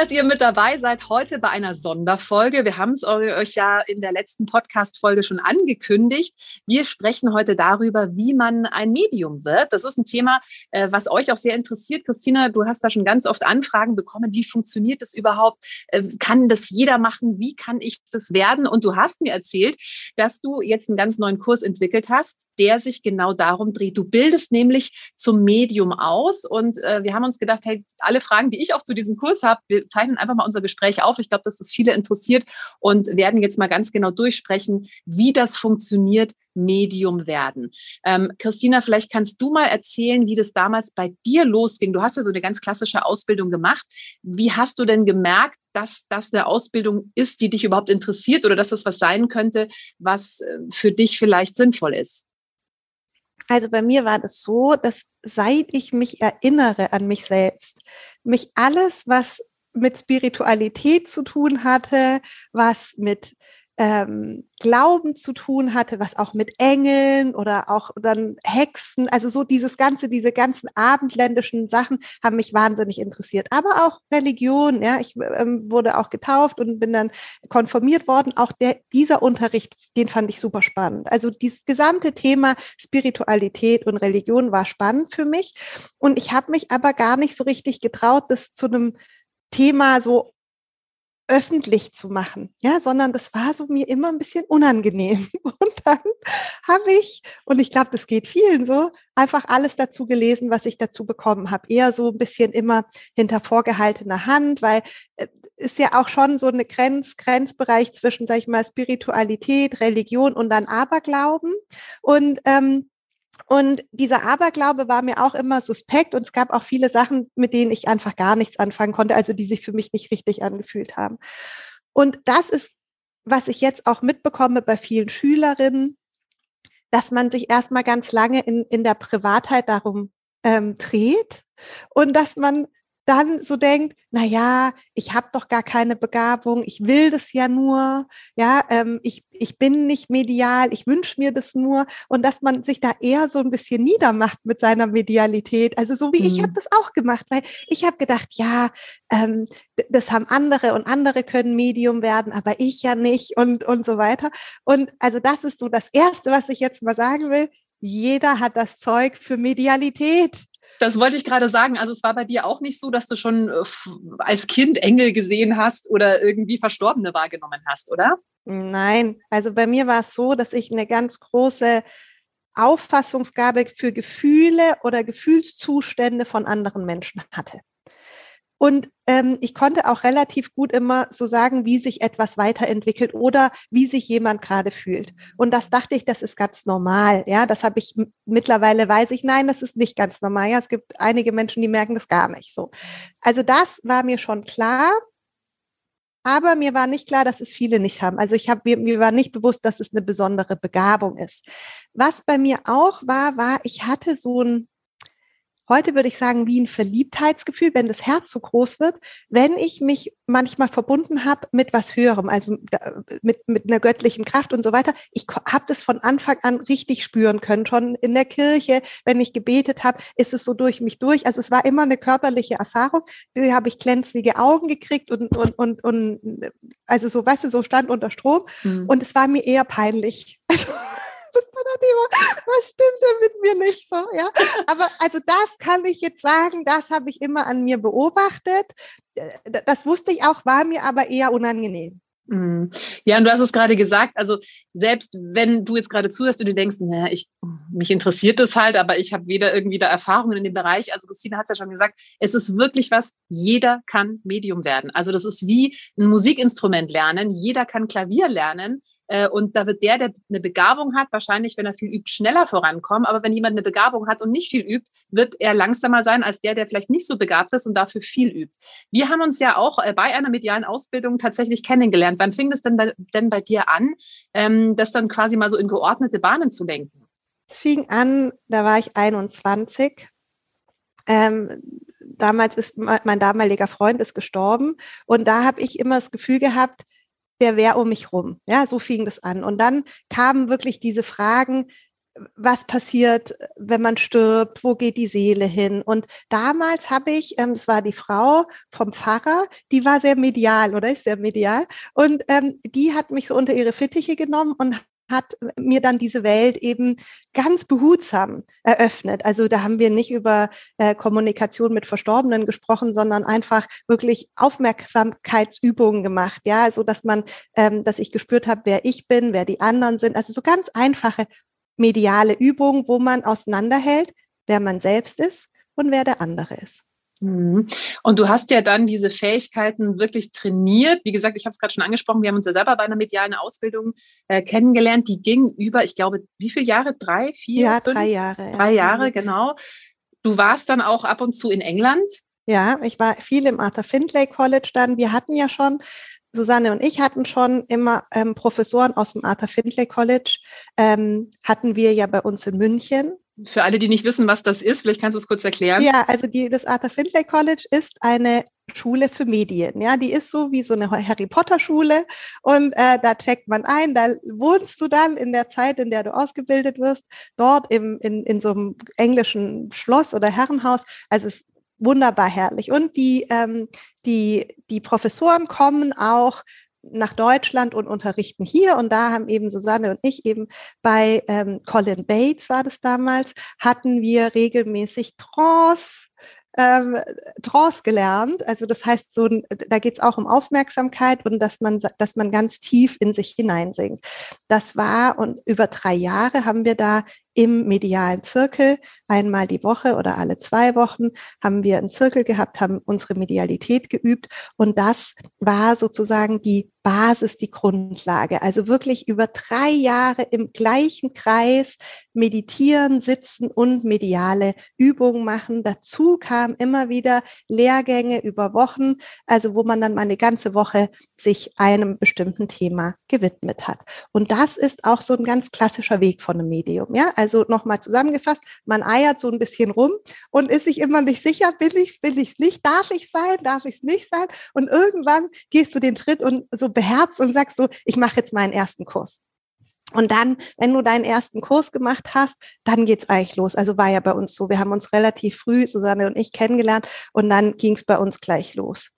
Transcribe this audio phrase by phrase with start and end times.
[0.00, 2.64] Dass ihr mit dabei seid heute bei einer Sonderfolge.
[2.64, 6.62] Wir haben es euch ja in der letzten Podcast-Folge schon angekündigt.
[6.66, 9.74] Wir sprechen heute darüber, wie man ein Medium wird.
[9.74, 10.40] Das ist ein Thema,
[10.70, 12.06] äh, was euch auch sehr interessiert.
[12.06, 14.32] Christina, du hast da schon ganz oft Anfragen bekommen.
[14.32, 15.62] Wie funktioniert das überhaupt?
[15.88, 17.38] Äh, kann das jeder machen?
[17.38, 18.66] Wie kann ich das werden?
[18.66, 19.76] Und du hast mir erzählt,
[20.16, 23.98] dass du jetzt einen ganz neuen Kurs entwickelt hast, der sich genau darum dreht.
[23.98, 26.46] Du bildest nämlich zum Medium aus.
[26.46, 29.42] Und äh, wir haben uns gedacht, hey, alle Fragen, die ich auch zu diesem Kurs
[29.42, 31.18] habe, zeichnen einfach mal unser Gespräch auf.
[31.18, 32.44] Ich glaube, dass es viele interessiert
[32.80, 37.70] und werden jetzt mal ganz genau durchsprechen, wie das funktioniert, Medium werden.
[38.04, 41.92] Ähm, Christina, vielleicht kannst du mal erzählen, wie das damals bei dir losging.
[41.92, 43.86] Du hast ja so eine ganz klassische Ausbildung gemacht.
[44.22, 48.56] Wie hast du denn gemerkt, dass das eine Ausbildung ist, die dich überhaupt interessiert oder
[48.56, 49.68] dass das was sein könnte,
[49.98, 52.26] was äh, für dich vielleicht sinnvoll ist?
[53.48, 57.78] Also bei mir war das so, dass seit ich mich erinnere an mich selbst,
[58.22, 59.40] mich alles, was
[59.72, 62.20] mit Spiritualität zu tun hatte,
[62.52, 63.34] was mit
[63.80, 69.42] ähm, Glauben zu tun hatte, was auch mit Engeln oder auch dann Hexen, also so
[69.42, 73.46] dieses ganze, diese ganzen abendländischen Sachen haben mich wahnsinnig interessiert.
[73.48, 77.10] Aber auch Religion, ja, ich ähm, wurde auch getauft und bin dann
[77.48, 78.34] konformiert worden.
[78.36, 81.10] Auch der, dieser Unterricht, den fand ich super spannend.
[81.10, 85.54] Also dieses gesamte Thema Spiritualität und Religion war spannend für mich.
[85.96, 88.98] Und ich habe mich aber gar nicht so richtig getraut, das zu einem
[89.50, 90.34] Thema so
[91.30, 95.28] öffentlich zu machen, ja, sondern das war so mir immer ein bisschen unangenehm.
[95.44, 96.00] Und dann
[96.66, 100.76] habe ich, und ich glaube, das geht vielen so, einfach alles dazu gelesen, was ich
[100.76, 101.66] dazu bekommen habe.
[101.68, 102.84] Eher so ein bisschen immer
[103.14, 104.82] hinter vorgehaltener Hand, weil
[105.16, 110.32] äh, ist ja auch schon so eine Grenz, Grenzbereich zwischen, sag ich mal, Spiritualität, Religion
[110.32, 111.54] und dann Aberglauben.
[112.02, 112.89] Und ähm,
[113.46, 117.52] und dieser Aberglaube war mir auch immer suspekt und es gab auch viele Sachen, mit
[117.52, 120.96] denen ich einfach gar nichts anfangen konnte, also die sich für mich nicht richtig angefühlt
[120.96, 121.18] haben.
[121.92, 122.76] Und das ist,
[123.24, 125.96] was ich jetzt auch mitbekomme bei vielen Schülerinnen,
[126.90, 130.12] dass man sich erstmal ganz lange in, in der Privatheit darum
[130.42, 131.44] ähm, dreht
[131.94, 132.66] und dass man
[133.06, 137.48] dann so denkt, na ja, ich habe doch gar keine Begabung, ich will das ja
[137.48, 138.06] nur,
[138.36, 142.64] ja, ähm, ich, ich bin nicht medial, ich wünsche mir das nur und dass man
[142.64, 145.78] sich da eher so ein bisschen niedermacht mit seiner Medialität.
[145.78, 146.26] Also so wie mhm.
[146.26, 148.70] ich habe das auch gemacht, weil ich habe gedacht, ja,
[149.10, 149.46] ähm,
[149.88, 153.98] das haben andere und andere können Medium werden, aber ich ja nicht und, und so
[153.98, 154.30] weiter.
[154.64, 157.48] Und also das ist so das Erste, was ich jetzt mal sagen will.
[157.80, 160.36] Jeder hat das Zeug für Medialität.
[160.78, 161.78] Das wollte ich gerade sagen.
[161.78, 163.62] Also es war bei dir auch nicht so, dass du schon äh,
[164.18, 168.18] als Kind Engel gesehen hast oder irgendwie Verstorbene wahrgenommen hast, oder?
[168.44, 171.82] Nein, also bei mir war es so, dass ich eine ganz große
[172.54, 177.60] Auffassungsgabe für Gefühle oder Gefühlszustände von anderen Menschen hatte.
[178.62, 183.52] Und ähm, ich konnte auch relativ gut immer so sagen, wie sich etwas weiterentwickelt oder
[183.70, 185.14] wie sich jemand gerade fühlt.
[185.38, 187.24] Und das dachte ich, das ist ganz normal.
[187.26, 187.94] Ja, das habe ich
[188.26, 190.50] mittlerweile weiß ich, nein, das ist nicht ganz normal.
[190.50, 192.70] Ja, es gibt einige Menschen, die merken das gar nicht so.
[193.22, 194.92] Also das war mir schon klar.
[196.22, 198.18] Aber mir war nicht klar, dass es viele nicht haben.
[198.18, 201.48] Also ich habe mir, mir war nicht bewusst, dass es eine besondere Begabung ist.
[201.94, 204.68] Was bei mir auch war, war, ich hatte so ein
[205.70, 208.96] heute würde ich sagen, wie ein Verliebtheitsgefühl, wenn das Herz so groß wird,
[209.30, 212.56] wenn ich mich manchmal verbunden habe mit was Höherem, also
[213.22, 214.92] mit, mit einer göttlichen Kraft und so weiter.
[215.12, 217.66] Ich habe das von Anfang an richtig spüren können.
[217.66, 221.26] Schon in der Kirche, wenn ich gebetet habe, ist es so durch mich durch.
[221.26, 223.02] Also es war immer eine körperliche Erfahrung.
[223.34, 226.20] Da habe ich glänzende Augen gekriegt und, und, und, und
[226.86, 228.42] also so, weißt du, so stand unter Strom.
[228.64, 228.86] Mhm.
[228.86, 230.40] Und es war mir eher peinlich.
[230.48, 230.72] Also,
[231.32, 234.30] das immer, was stimmt denn mit mir nicht so, ja.
[234.66, 238.66] Aber also das kann ich jetzt sagen, das habe ich immer an mir beobachtet.
[239.14, 242.00] Äh, das wusste ich auch, war mir aber eher unangenehm.
[242.30, 242.70] Mhm.
[243.04, 244.38] Ja, und du hast es gerade gesagt, also
[244.72, 247.28] selbst wenn du jetzt gerade zuhörst und du denkst, naja, ich,
[247.72, 250.92] mich interessiert das halt, aber ich habe weder irgendwie da Erfahrungen in dem Bereich.
[250.92, 254.90] Also Christine hat es ja schon gesagt, es ist wirklich was, jeder kann Medium werden.
[254.90, 258.82] Also das ist wie ein Musikinstrument lernen, jeder kann Klavier lernen.
[259.10, 262.46] Äh, und da wird der, der eine Begabung hat, wahrscheinlich, wenn er viel übt, schneller
[262.46, 263.06] vorankommen.
[263.06, 266.40] Aber wenn jemand eine Begabung hat und nicht viel übt, wird er langsamer sein als
[266.40, 268.56] der, der vielleicht nicht so begabt ist und dafür viel übt.
[268.92, 272.20] Wir haben uns ja auch äh, bei einer medialen Ausbildung tatsächlich kennengelernt.
[272.20, 273.94] Wann fing das denn bei, denn bei dir an,
[274.32, 277.08] ähm, das dann quasi mal so in geordnete Bahnen zu lenken?
[277.48, 280.08] Es fing an, da war ich 21
[281.08, 281.60] ähm,
[281.98, 286.82] damals ist mein damaliger Freund ist gestorben und da habe ich immer das Gefühl gehabt,
[287.40, 288.40] der wäre um mich rum.
[288.46, 289.44] Ja, so fing das an.
[289.44, 291.66] Und dann kamen wirklich diese Fragen,
[292.36, 295.82] was passiert, wenn man stirbt, wo geht die Seele hin?
[295.82, 300.74] Und damals habe ich, ähm, es war die Frau vom Pfarrer, die war sehr medial
[300.74, 304.82] oder ist sehr medial und ähm, die hat mich so unter ihre Fittiche genommen und
[305.10, 306.96] hat mir dann diese Welt eben
[307.34, 309.24] ganz behutsam eröffnet.
[309.24, 310.48] Also da haben wir nicht über
[310.78, 317.24] äh, Kommunikation mit Verstorbenen gesprochen, sondern einfach wirklich Aufmerksamkeitsübungen gemacht, ja, so dass man,
[317.56, 320.16] ähm, dass ich gespürt habe, wer ich bin, wer die anderen sind.
[320.16, 321.26] Also so ganz einfache
[321.76, 324.12] mediale Übung, wo man auseinanderhält,
[324.46, 326.82] wer man selbst ist und wer der andere ist.
[327.20, 327.66] Mhm.
[328.02, 331.00] Und du hast ja dann diese Fähigkeiten wirklich trainiert.
[331.04, 332.96] Wie gesagt, ich habe es gerade schon angesprochen, wir haben uns ja selber bei einer
[332.96, 333.92] medialen Ausbildung
[334.28, 335.08] äh, kennengelernt.
[335.08, 336.94] Die ging über, ich glaube, wie viele Jahre?
[336.98, 337.62] Drei, vier?
[337.62, 337.96] Ja, fünf?
[337.96, 338.52] drei Jahre.
[338.52, 338.88] Drei ja.
[338.88, 339.54] Jahre, genau.
[340.22, 342.08] Du warst dann auch ab und zu in England.
[342.46, 344.96] Ja, ich war viel im Arthur Findlay College dann.
[344.96, 345.78] Wir hatten ja schon
[346.32, 350.38] Susanne und ich hatten schon immer ähm, Professoren aus dem Arthur Findlay College,
[350.76, 353.16] ähm, hatten wir ja bei uns in München.
[353.46, 355.82] Für alle, die nicht wissen, was das ist, vielleicht kannst du es kurz erklären.
[355.82, 358.44] Ja, also die, das Arthur Findlay College ist eine
[358.74, 359.80] Schule für Medien.
[359.80, 362.06] Ja, die ist so wie so eine Harry Potter Schule
[362.42, 366.04] und äh, da checkt man ein, da wohnst du dann in der Zeit, in der
[366.04, 367.04] du ausgebildet wirst,
[367.36, 370.82] dort im, in, in so einem englischen Schloss oder Herrenhaus.
[371.08, 371.44] Also es
[371.80, 372.70] wunderbar herrlich.
[372.70, 373.68] Und die, ähm,
[374.06, 376.42] die, die Professoren kommen auch
[376.82, 378.76] nach Deutschland und unterrichten hier.
[378.76, 380.48] Und da haben eben Susanne und ich eben
[380.82, 386.10] bei ähm, Colin Bates war das damals, hatten wir regelmäßig Trance
[386.58, 386.98] ähm,
[387.42, 388.46] Trance gelernt.
[388.46, 392.30] Also das heißt, so da geht es auch um Aufmerksamkeit und dass man, dass man
[392.30, 394.04] ganz tief in sich hineinsinkt.
[394.48, 397.04] Das war und über drei Jahre haben wir da
[397.34, 398.78] im medialen Zirkel
[399.08, 401.08] einmal die Woche oder alle zwei Wochen
[401.42, 407.36] haben wir einen Zirkel gehabt, haben unsere Medialität geübt und das war sozusagen die Basis,
[407.36, 408.40] die Grundlage.
[408.42, 411.76] Also wirklich über drei Jahre im gleichen Kreis
[412.14, 415.62] meditieren, sitzen und mediale Übungen machen.
[415.62, 418.94] Dazu kam immer wieder Lehrgänge über Wochen,
[419.26, 423.80] also wo man dann mal eine ganze Woche sich einem bestimmten Thema gewidmet hat.
[424.12, 426.94] Und das ist auch so ein ganz klassischer Weg von einem Medium.
[426.94, 429.92] Ja, also nochmal zusammengefasst, man eiert so ein bisschen rum
[430.30, 433.10] und ist sich immer nicht sicher, will ich es, will ich es nicht, darf ich
[433.10, 434.26] sein, darf ich es nicht sein?
[434.54, 438.32] Und irgendwann gehst du den Schritt und so beherzt und sagst so, ich mache jetzt
[438.32, 439.20] meinen ersten Kurs.
[439.92, 442.34] Und dann, wenn du deinen ersten Kurs gemacht hast,
[442.64, 443.56] dann geht's eigentlich los.
[443.56, 444.48] Also war ja bei uns so.
[444.48, 448.54] Wir haben uns relativ früh, Susanne und ich, kennengelernt und dann ging's bei uns gleich
[448.54, 448.90] los.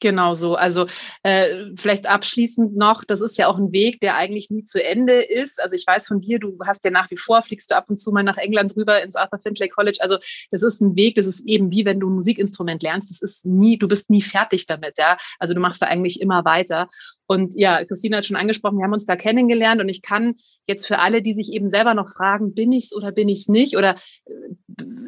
[0.00, 0.54] Genau so.
[0.54, 0.86] Also
[1.22, 5.12] äh, vielleicht abschließend noch, das ist ja auch ein Weg, der eigentlich nie zu Ende
[5.14, 5.62] ist.
[5.62, 7.98] Also ich weiß von dir, du hast ja nach wie vor, fliegst du ab und
[7.98, 9.98] zu mal nach England rüber ins Arthur Findlay College.
[10.00, 10.16] Also
[10.50, 13.10] das ist ein Weg, das ist eben wie wenn du ein Musikinstrument lernst.
[13.10, 15.18] Das ist nie, du bist nie fertig damit, ja.
[15.38, 16.88] Also du machst da eigentlich immer weiter.
[17.30, 20.34] Und ja, Christina hat schon angesprochen, wir haben uns da kennengelernt und ich kann
[20.66, 23.76] jetzt für alle, die sich eben selber noch fragen, bin ich's oder bin ich's nicht
[23.76, 23.94] oder
[24.24, 24.32] äh,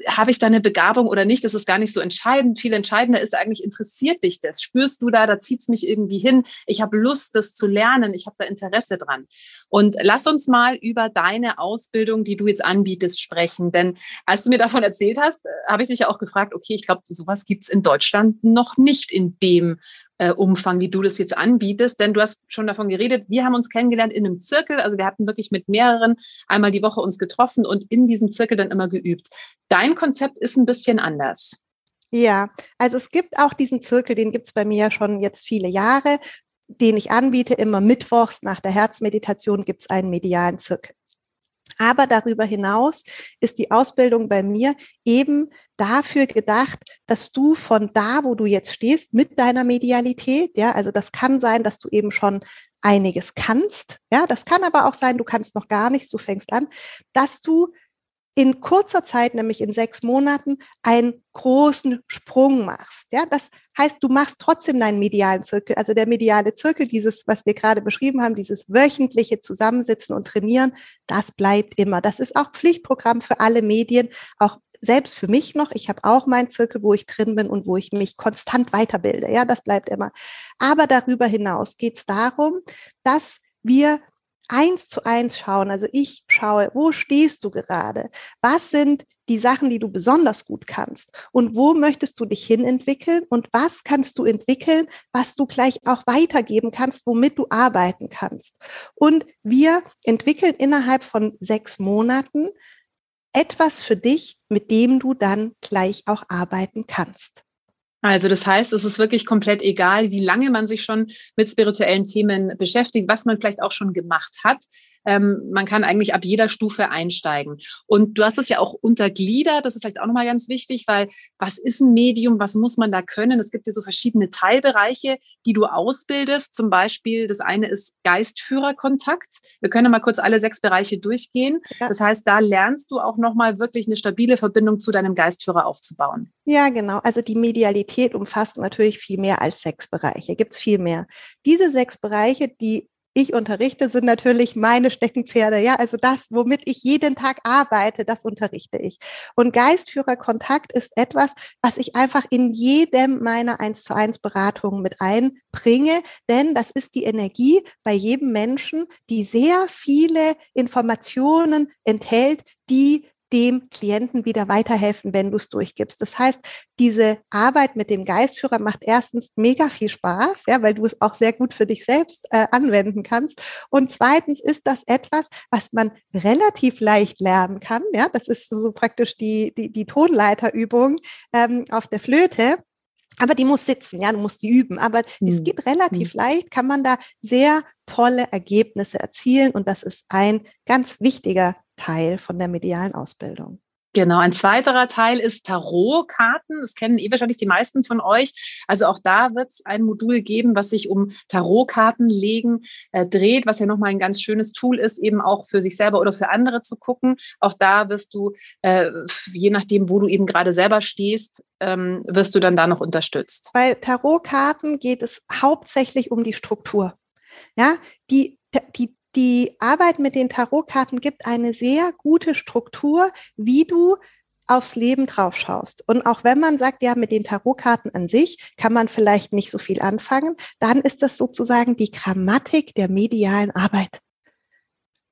[0.06, 2.60] habe ich da eine Begabung oder nicht, das ist gar nicht so entscheidend.
[2.60, 4.62] Viel entscheidender ist eigentlich, interessiert dich das?
[4.82, 6.42] Spürst du da, da zieht's mich irgendwie hin?
[6.66, 9.28] Ich habe Lust, das zu lernen, ich habe da Interesse dran.
[9.68, 13.70] Und lass uns mal über deine Ausbildung, die du jetzt anbietest, sprechen.
[13.70, 13.96] Denn
[14.26, 16.84] als du mir davon erzählt hast, äh, habe ich dich ja auch gefragt, okay, ich
[16.84, 19.78] glaube, sowas gibt's in Deutschland noch nicht in dem
[20.18, 22.00] äh, Umfang, wie du das jetzt anbietest.
[22.00, 24.80] Denn du hast schon davon geredet, wir haben uns kennengelernt in einem Zirkel.
[24.80, 26.16] Also wir hatten wirklich mit mehreren
[26.48, 29.28] einmal die Woche uns getroffen und in diesem Zirkel dann immer geübt.
[29.68, 31.61] Dein Konzept ist ein bisschen anders.
[32.14, 35.46] Ja, also es gibt auch diesen Zirkel, den gibt es bei mir ja schon jetzt
[35.46, 36.18] viele Jahre,
[36.68, 37.54] den ich anbiete.
[37.54, 40.94] Immer mittwochs nach der Herzmeditation gibt es einen medialen Zirkel.
[41.78, 43.02] Aber darüber hinaus
[43.40, 44.76] ist die Ausbildung bei mir
[45.06, 50.72] eben dafür gedacht, dass du von da, wo du jetzt stehst, mit deiner Medialität, ja,
[50.72, 52.44] also das kann sein, dass du eben schon
[52.82, 56.52] einiges kannst, ja, das kann aber auch sein, du kannst noch gar nichts, du fängst
[56.52, 56.68] an,
[57.14, 57.72] dass du
[58.34, 63.06] in kurzer Zeit, nämlich in sechs Monaten, einen großen Sprung machst.
[63.10, 65.76] Ja, das heißt, du machst trotzdem deinen medialen Zirkel.
[65.76, 70.74] Also der mediale Zirkel, dieses, was wir gerade beschrieben haben, dieses wöchentliche Zusammensitzen und Trainieren,
[71.06, 72.00] das bleibt immer.
[72.00, 74.08] Das ist auch Pflichtprogramm für alle Medien,
[74.38, 75.70] auch selbst für mich noch.
[75.72, 79.30] Ich habe auch meinen Zirkel, wo ich drin bin und wo ich mich konstant weiterbilde.
[79.30, 80.10] Ja, das bleibt immer.
[80.58, 82.60] Aber darüber hinaus geht es darum,
[83.04, 84.00] dass wir
[84.52, 85.70] eins zu eins schauen.
[85.70, 88.10] Also ich schaue, wo stehst du gerade?
[88.42, 91.10] Was sind die Sachen, die du besonders gut kannst?
[91.32, 93.24] Und wo möchtest du dich hin entwickeln?
[93.28, 98.58] Und was kannst du entwickeln, was du gleich auch weitergeben kannst, womit du arbeiten kannst?
[98.94, 102.50] Und wir entwickeln innerhalb von sechs Monaten
[103.32, 107.44] etwas für dich, mit dem du dann gleich auch arbeiten kannst.
[108.02, 111.06] Also das heißt, es ist wirklich komplett egal, wie lange man sich schon
[111.36, 114.58] mit spirituellen Themen beschäftigt, was man vielleicht auch schon gemacht hat.
[115.04, 117.58] Ähm, man kann eigentlich ab jeder Stufe einsteigen.
[117.86, 121.08] Und du hast es ja auch untergliedert, das ist vielleicht auch nochmal ganz wichtig, weil
[121.38, 123.40] was ist ein Medium, was muss man da können?
[123.40, 126.54] Es gibt ja so verschiedene Teilbereiche, die du ausbildest.
[126.54, 129.38] Zum Beispiel, das eine ist Geistführerkontakt.
[129.60, 131.60] Wir können mal kurz alle sechs Bereiche durchgehen.
[131.80, 131.88] Ja.
[131.88, 136.32] Das heißt, da lernst du auch nochmal wirklich eine stabile Verbindung zu deinem Geistführer aufzubauen.
[136.44, 136.98] Ja, genau.
[136.98, 140.36] Also die Medialität umfasst natürlich viel mehr als sechs Bereiche.
[140.36, 141.06] Gibt es viel mehr.
[141.46, 145.58] Diese sechs Bereiche, die ich unterrichte, sind natürlich meine Steckenpferde.
[145.58, 148.98] Ja, also das, womit ich jeden Tag arbeite, das unterrichte ich.
[149.34, 151.30] Und Geistführerkontakt ist etwas,
[151.62, 156.94] was ich einfach in jedem meiner eins zu eins Beratungen mit einbringe, denn das ist
[156.94, 165.12] die Energie bei jedem Menschen, die sehr viele Informationen enthält, die dem Klienten wieder weiterhelfen,
[165.12, 166.00] wenn du es durchgibst.
[166.00, 166.40] Das heißt,
[166.78, 171.14] diese Arbeit mit dem Geistführer macht erstens mega viel Spaß, ja, weil du es auch
[171.14, 173.40] sehr gut für dich selbst äh, anwenden kannst.
[173.70, 177.82] Und zweitens ist das etwas, was man relativ leicht lernen kann.
[177.92, 180.98] Ja, das ist so praktisch die, die, die Tonleiterübung
[181.32, 182.58] ähm, auf der Flöte.
[183.18, 184.78] Aber die muss sitzen, ja, du musst die üben.
[184.78, 185.28] Aber mhm.
[185.28, 186.18] es geht relativ mhm.
[186.18, 189.52] leicht, kann man da sehr tolle Ergebnisse erzielen.
[189.52, 193.60] Und das ist ein ganz wichtiger Teil von der medialen Ausbildung.
[193.94, 196.62] Genau, ein zweiterer Teil ist Tarotkarten.
[196.62, 198.64] Das kennen eh wahrscheinlich die meisten von euch.
[198.66, 202.62] Also auch da wird es ein Modul geben, was sich um Tarotkarten legen
[202.92, 206.00] äh, dreht, was ja nochmal ein ganz schönes Tool ist, eben auch für sich selber
[206.00, 207.16] oder für andere zu gucken.
[207.38, 208.90] Auch da wirst du, äh,
[209.30, 213.50] je nachdem, wo du eben gerade selber stehst, ähm, wirst du dann da noch unterstützt.
[213.52, 216.94] Bei Tarotkarten geht es hauptsächlich um die Struktur.
[217.58, 217.76] Ja,
[218.10, 218.38] die,
[218.76, 223.96] die die Arbeit mit den Tarotkarten gibt eine sehr gute Struktur, wie du
[224.46, 225.84] aufs Leben drauf schaust.
[225.86, 229.50] Und auch wenn man sagt, ja, mit den Tarotkarten an sich kann man vielleicht nicht
[229.50, 234.00] so viel anfangen, dann ist das sozusagen die Grammatik der medialen Arbeit.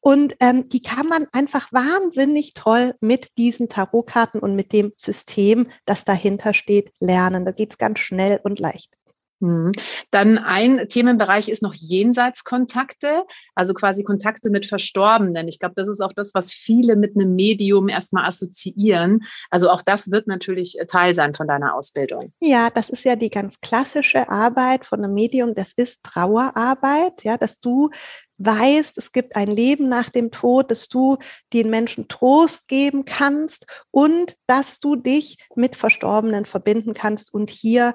[0.01, 5.69] Und ähm, die kann man einfach wahnsinnig toll mit diesen Tarotkarten und mit dem System,
[5.85, 7.45] das dahinter steht, lernen.
[7.45, 8.97] Da geht's ganz schnell und leicht.
[9.41, 9.73] Mhm.
[10.11, 15.49] Dann ein Themenbereich ist noch Jenseitskontakte, also quasi Kontakte mit Verstorbenen.
[15.49, 19.25] Ich glaube, das ist auch das, was viele mit einem Medium erstmal assoziieren.
[19.51, 22.33] Also auch das wird natürlich äh, Teil sein von deiner Ausbildung.
[22.41, 25.55] Ja, das ist ja die ganz klassische Arbeit von einem Medium.
[25.55, 27.91] Das ist Trauerarbeit, ja, dass du
[28.41, 31.19] weißt, es gibt ein Leben nach dem Tod, dass du
[31.53, 37.95] den Menschen Trost geben kannst und dass du dich mit Verstorbenen verbinden kannst und hier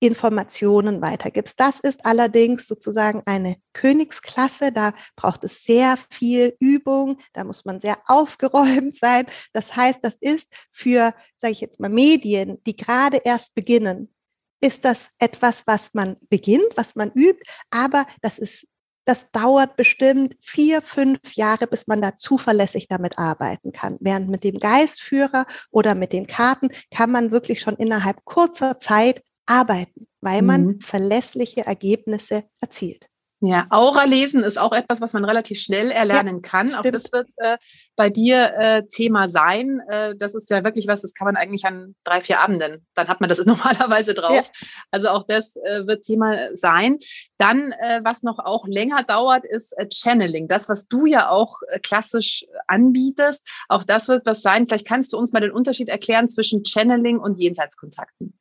[0.00, 1.58] Informationen weitergibst.
[1.58, 4.72] Das ist allerdings sozusagen eine Königsklasse.
[4.72, 7.18] Da braucht es sehr viel Übung.
[7.32, 9.26] Da muss man sehr aufgeräumt sein.
[9.52, 14.12] Das heißt, das ist für, sage ich jetzt mal, Medien, die gerade erst beginnen,
[14.60, 17.42] ist das etwas, was man beginnt, was man übt.
[17.70, 18.66] Aber das ist
[19.06, 23.98] das dauert bestimmt vier, fünf Jahre, bis man da zuverlässig damit arbeiten kann.
[24.00, 29.22] Während mit dem Geistführer oder mit den Karten kann man wirklich schon innerhalb kurzer Zeit
[29.46, 30.80] arbeiten, weil man mhm.
[30.80, 33.08] verlässliche Ergebnisse erzielt.
[33.40, 36.68] Ja, Aura lesen ist auch etwas, was man relativ schnell erlernen ja, kann.
[36.68, 36.86] Stimmt.
[36.86, 37.58] Auch das wird äh,
[37.94, 39.80] bei dir äh, Thema sein.
[39.90, 42.86] Äh, das ist ja wirklich was, das kann man eigentlich an drei, vier Abenden.
[42.94, 44.32] Dann hat man das normalerweise drauf.
[44.32, 44.68] Ja.
[44.90, 46.98] Also auch das äh, wird Thema sein.
[47.36, 50.48] Dann, äh, was noch auch länger dauert, ist äh, Channeling.
[50.48, 53.46] Das, was du ja auch klassisch anbietest.
[53.68, 54.66] Auch das wird was sein.
[54.66, 58.35] Vielleicht kannst du uns mal den Unterschied erklären zwischen Channeling und Jenseitskontakten.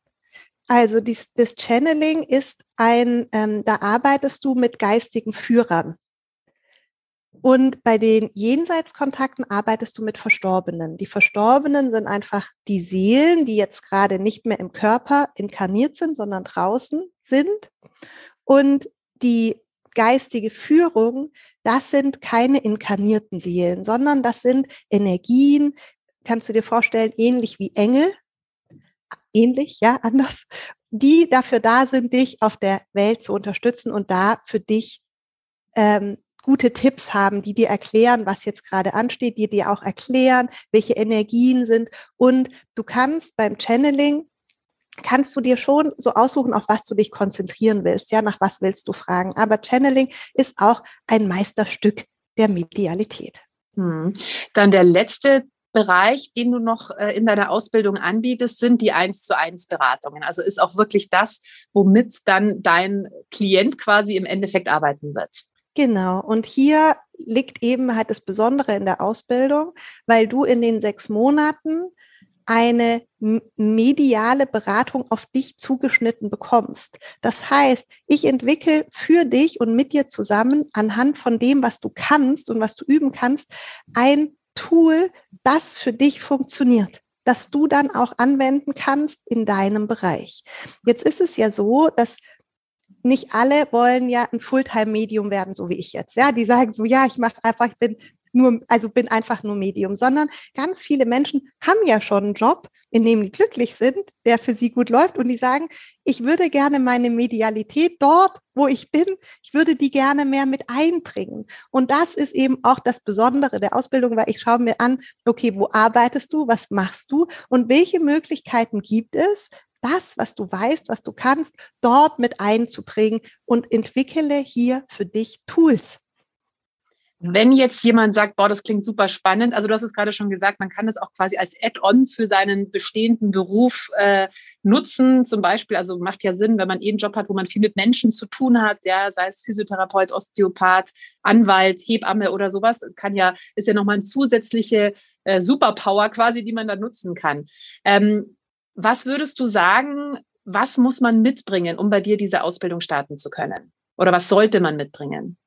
[0.67, 5.95] Also dies, das Channeling ist ein, ähm, da arbeitest du mit geistigen Führern.
[7.41, 10.97] Und bei den Jenseitskontakten arbeitest du mit Verstorbenen.
[10.97, 16.17] Die Verstorbenen sind einfach die Seelen, die jetzt gerade nicht mehr im Körper inkarniert sind,
[16.17, 17.69] sondern draußen sind.
[18.45, 18.89] Und
[19.21, 19.57] die
[19.93, 21.31] geistige Führung,
[21.63, 25.75] das sind keine inkarnierten Seelen, sondern das sind Energien,
[26.23, 28.11] kannst du dir vorstellen, ähnlich wie Engel,
[29.35, 30.43] ähnlich, ja, anders,
[30.91, 35.01] die dafür da sind, dich auf der Welt zu unterstützen und da für dich
[35.75, 40.47] ähm, gute Tipps haben, die dir erklären, was jetzt gerade ansteht, die dir auch erklären,
[40.71, 41.89] welche Energien sind.
[42.17, 44.29] Und du kannst beim Channeling,
[45.01, 48.11] kannst du dir schon so aussuchen, auf was du dich konzentrieren willst.
[48.11, 49.35] Ja, nach was willst du fragen.
[49.35, 52.05] Aber Channeling ist auch ein Meisterstück
[52.37, 53.41] der Medialität.
[53.75, 54.13] Hm.
[54.53, 55.43] Dann der letzte
[55.75, 60.23] Bereich, den du noch äh, in deiner Ausbildung anbietest, sind die eins zu eins Beratungen.
[60.23, 61.41] Also ist auch wirklich das,
[61.73, 65.43] womit dann dein Klient quasi im Endeffekt arbeiten wird.
[65.75, 66.21] Genau.
[66.21, 69.73] Und hier liegt eben halt das Besondere in der Ausbildung,
[70.07, 71.89] weil du in den sechs Monaten
[72.45, 76.99] eine mediale Beratung auf dich zugeschnitten bekommst.
[77.19, 81.91] Das heißt, ich entwickle für dich und mit dir zusammen anhand von dem, was du
[81.93, 83.47] kannst und was du üben kannst,
[83.93, 85.11] ein Tool,
[85.43, 90.43] das für dich funktioniert das du dann auch anwenden kannst in deinem Bereich.
[90.85, 92.17] Jetzt ist es ja so, dass
[93.03, 96.15] nicht alle wollen ja ein Fulltime-Medium werden, so wie ich jetzt.
[96.15, 97.97] Ja, die sagen so, ja, ich mache einfach, ich bin
[98.35, 102.67] nur, also bin einfach nur Medium, sondern ganz viele Menschen haben ja schon einen Job,
[102.91, 105.67] in dem die glücklich sind, der für sie gut läuft und die sagen,
[106.03, 109.05] ich würde gerne meine Medialität dort, wo ich bin,
[109.43, 111.45] ich würde die gerne mehr mit einbringen.
[111.71, 115.53] Und das ist eben auch das Besondere der Ausbildung, weil ich schaue mir an, okay,
[115.55, 119.49] wo arbeitest du, was machst du und welche Möglichkeiten gibt es,
[119.81, 125.41] das, was du weißt, was du kannst, dort mit einzubringen und entwickle hier für dich
[125.45, 125.99] Tools.
[127.19, 130.29] Wenn jetzt jemand sagt, boah, das klingt super spannend, also du hast es gerade schon
[130.29, 134.27] gesagt, man kann das auch quasi als Add-on für seinen bestehenden Beruf äh,
[134.63, 135.25] nutzen.
[135.25, 137.61] Zum Beispiel, also macht ja Sinn, wenn man eh einen Job hat, wo man viel
[137.61, 140.91] mit Menschen zu tun hat, ja, sei es Physiotherapeut, Osteopath,
[141.21, 144.93] Anwalt, Hebamme oder sowas, kann ja, ist ja nochmal eine zusätzliche
[145.23, 147.45] äh, Superpower quasi, die man da nutzen kann.
[147.85, 148.35] Ähm,
[148.75, 153.29] was würdest du sagen, was muss man mitbringen, um bei dir diese Ausbildung starten zu
[153.29, 153.71] können?
[153.97, 155.37] Oder was sollte man mitbringen?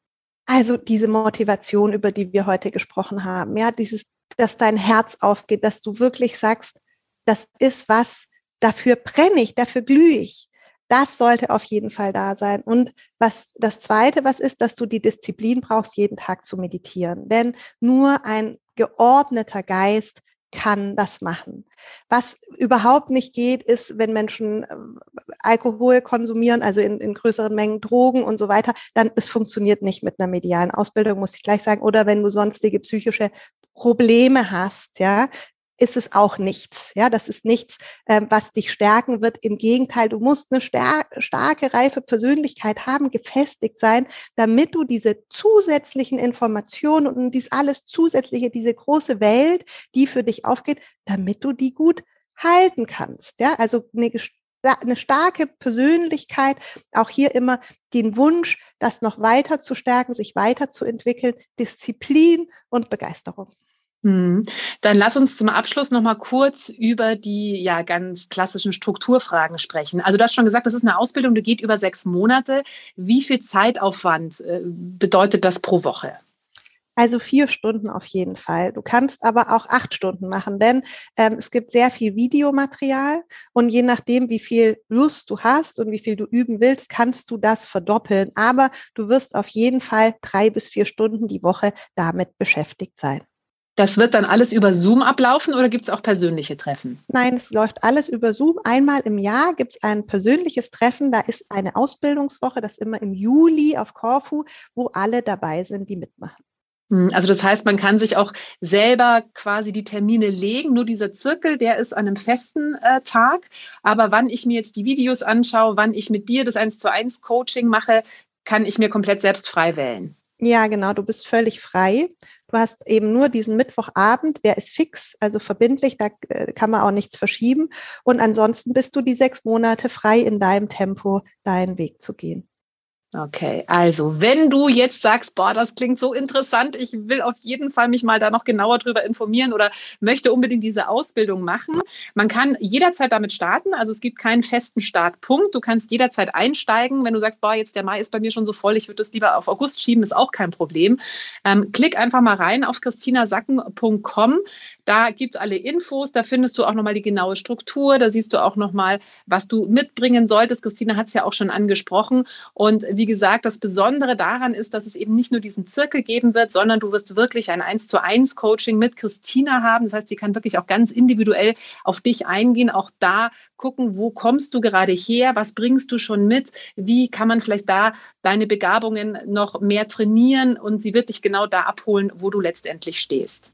[0.51, 4.05] Also diese Motivation, über die wir heute gesprochen haben, ja, dieses,
[4.39, 6.81] dass dein Herz aufgeht, dass du wirklich sagst,
[7.27, 8.25] das ist was,
[8.59, 10.49] dafür brenne ich, dafür glühe ich.
[10.89, 12.63] Das sollte auf jeden Fall da sein.
[12.63, 17.29] Und was das zweite, was ist, dass du die Disziplin brauchst, jeden Tag zu meditieren.
[17.29, 21.65] Denn nur ein geordneter Geist kann das machen.
[22.09, 24.77] Was überhaupt nicht geht, ist, wenn Menschen äh,
[25.41, 30.03] Alkohol konsumieren, also in, in größeren Mengen Drogen und so weiter, dann es funktioniert nicht
[30.03, 31.83] mit einer medialen Ausbildung, muss ich gleich sagen.
[31.83, 33.31] Oder wenn du sonstige psychische
[33.75, 35.29] Probleme hast, ja,
[35.79, 36.93] ist es auch nichts.
[36.95, 39.39] Ja, das ist nichts, ähm, was dich stärken wird.
[39.43, 46.19] Im Gegenteil, du musst eine starke, reife Persönlichkeit haben, gefestigt sein, damit du diese zusätzlichen
[46.19, 51.73] Informationen und dies alles zusätzliche, diese große Welt, die für dich aufgeht, damit du die
[51.73, 52.03] gut
[52.37, 53.41] halten kannst.
[53.41, 54.11] Ja, also eine
[54.63, 56.57] eine starke Persönlichkeit,
[56.93, 57.61] auch hier immer
[57.95, 63.53] den Wunsch, das noch weiter zu stärken, sich weiterzuentwickeln, Disziplin und Begeisterung.
[64.05, 64.45] Hm.
[64.81, 70.01] Dann lass uns zum Abschluss noch mal kurz über die ja ganz klassischen Strukturfragen sprechen.
[70.01, 72.63] Also du hast schon gesagt, das ist eine Ausbildung, die geht über sechs Monate.
[72.95, 76.17] Wie viel Zeitaufwand äh, bedeutet das pro Woche?
[76.95, 78.73] Also vier Stunden auf jeden Fall.
[78.73, 80.83] Du kannst aber auch acht Stunden machen, denn
[81.17, 85.93] ähm, es gibt sehr viel Videomaterial und je nachdem, wie viel Lust du hast und
[85.93, 88.33] wie viel du üben willst, kannst du das verdoppeln.
[88.35, 93.23] Aber du wirst auf jeden Fall drei bis vier Stunden die Woche damit beschäftigt sein.
[93.79, 96.99] Das wird dann alles über Zoom ablaufen oder gibt es auch persönliche Treffen?
[97.07, 98.59] Nein, es läuft alles über Zoom.
[98.65, 101.13] Einmal im Jahr gibt es ein persönliches Treffen.
[101.13, 104.43] Da ist eine Ausbildungswoche, das ist immer im Juli auf Korfu,
[104.75, 106.45] wo alle dabei sind, die mitmachen.
[106.91, 110.75] Hm, also das heißt, man kann sich auch selber quasi die Termine legen.
[110.75, 113.49] Nur dieser Zirkel, der ist an einem festen äh, Tag.
[113.85, 116.91] Aber wann ich mir jetzt die Videos anschaue, wann ich mit dir das 1 zu
[116.91, 118.03] 1 Coaching mache,
[118.45, 120.17] kann ich mir komplett selbst frei wählen.
[120.41, 122.11] Ja, genau, du bist völlig frei.
[122.51, 126.81] Du hast eben nur diesen Mittwochabend, der ist fix, also verbindlich, da äh, kann man
[126.81, 127.69] auch nichts verschieben.
[128.05, 132.49] Und ansonsten bist du die sechs Monate frei in deinem Tempo, deinen Weg zu gehen.
[133.15, 137.71] Okay, also wenn du jetzt sagst, boah, das klingt so interessant, ich will auf jeden
[137.71, 141.81] Fall mich mal da noch genauer drüber informieren oder möchte unbedingt diese Ausbildung machen,
[142.15, 143.73] man kann jederzeit damit starten.
[143.73, 145.55] Also es gibt keinen festen Startpunkt.
[145.55, 147.03] Du kannst jederzeit einsteigen.
[147.03, 148.97] Wenn du sagst, boah, jetzt der Mai ist bei mir schon so voll, ich würde
[148.97, 151.01] das lieber auf August schieben, ist auch kein Problem.
[151.47, 154.39] Ähm, klick einfach mal rein auf christinasacken.com.
[154.85, 158.35] Da gibt es alle Infos, da findest du auch nochmal die genaue Struktur, da siehst
[158.35, 160.63] du auch nochmal, was du mitbringen solltest.
[160.63, 162.25] Christina hat es ja auch schon angesprochen.
[162.53, 166.35] Und wie gesagt, das Besondere daran ist, dass es eben nicht nur diesen Zirkel geben
[166.35, 169.87] wird, sondern du wirst wirklich ein 1 zu 1 Coaching mit Christina haben.
[169.87, 174.11] Das heißt, sie kann wirklich auch ganz individuell auf dich eingehen, auch da gucken, wo
[174.11, 178.47] kommst du gerade her, was bringst du schon mit, wie kann man vielleicht da deine
[178.47, 183.53] Begabungen noch mehr trainieren und sie wird dich genau da abholen, wo du letztendlich stehst.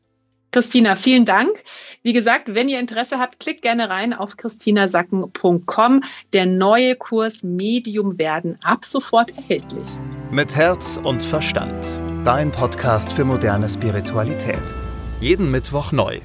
[0.55, 1.65] Christina, vielen Dank.
[2.05, 6.01] Wie gesagt, wenn ihr Interesse habt, klickt gerne rein auf christinasacken.com.
[6.33, 9.89] Der neue Kurs Medium werden ab sofort erhältlich.
[10.31, 12.01] Mit Herz und Verstand.
[12.25, 14.63] Dein Podcast für moderne Spiritualität.
[15.21, 16.21] Jeden Mittwoch neu.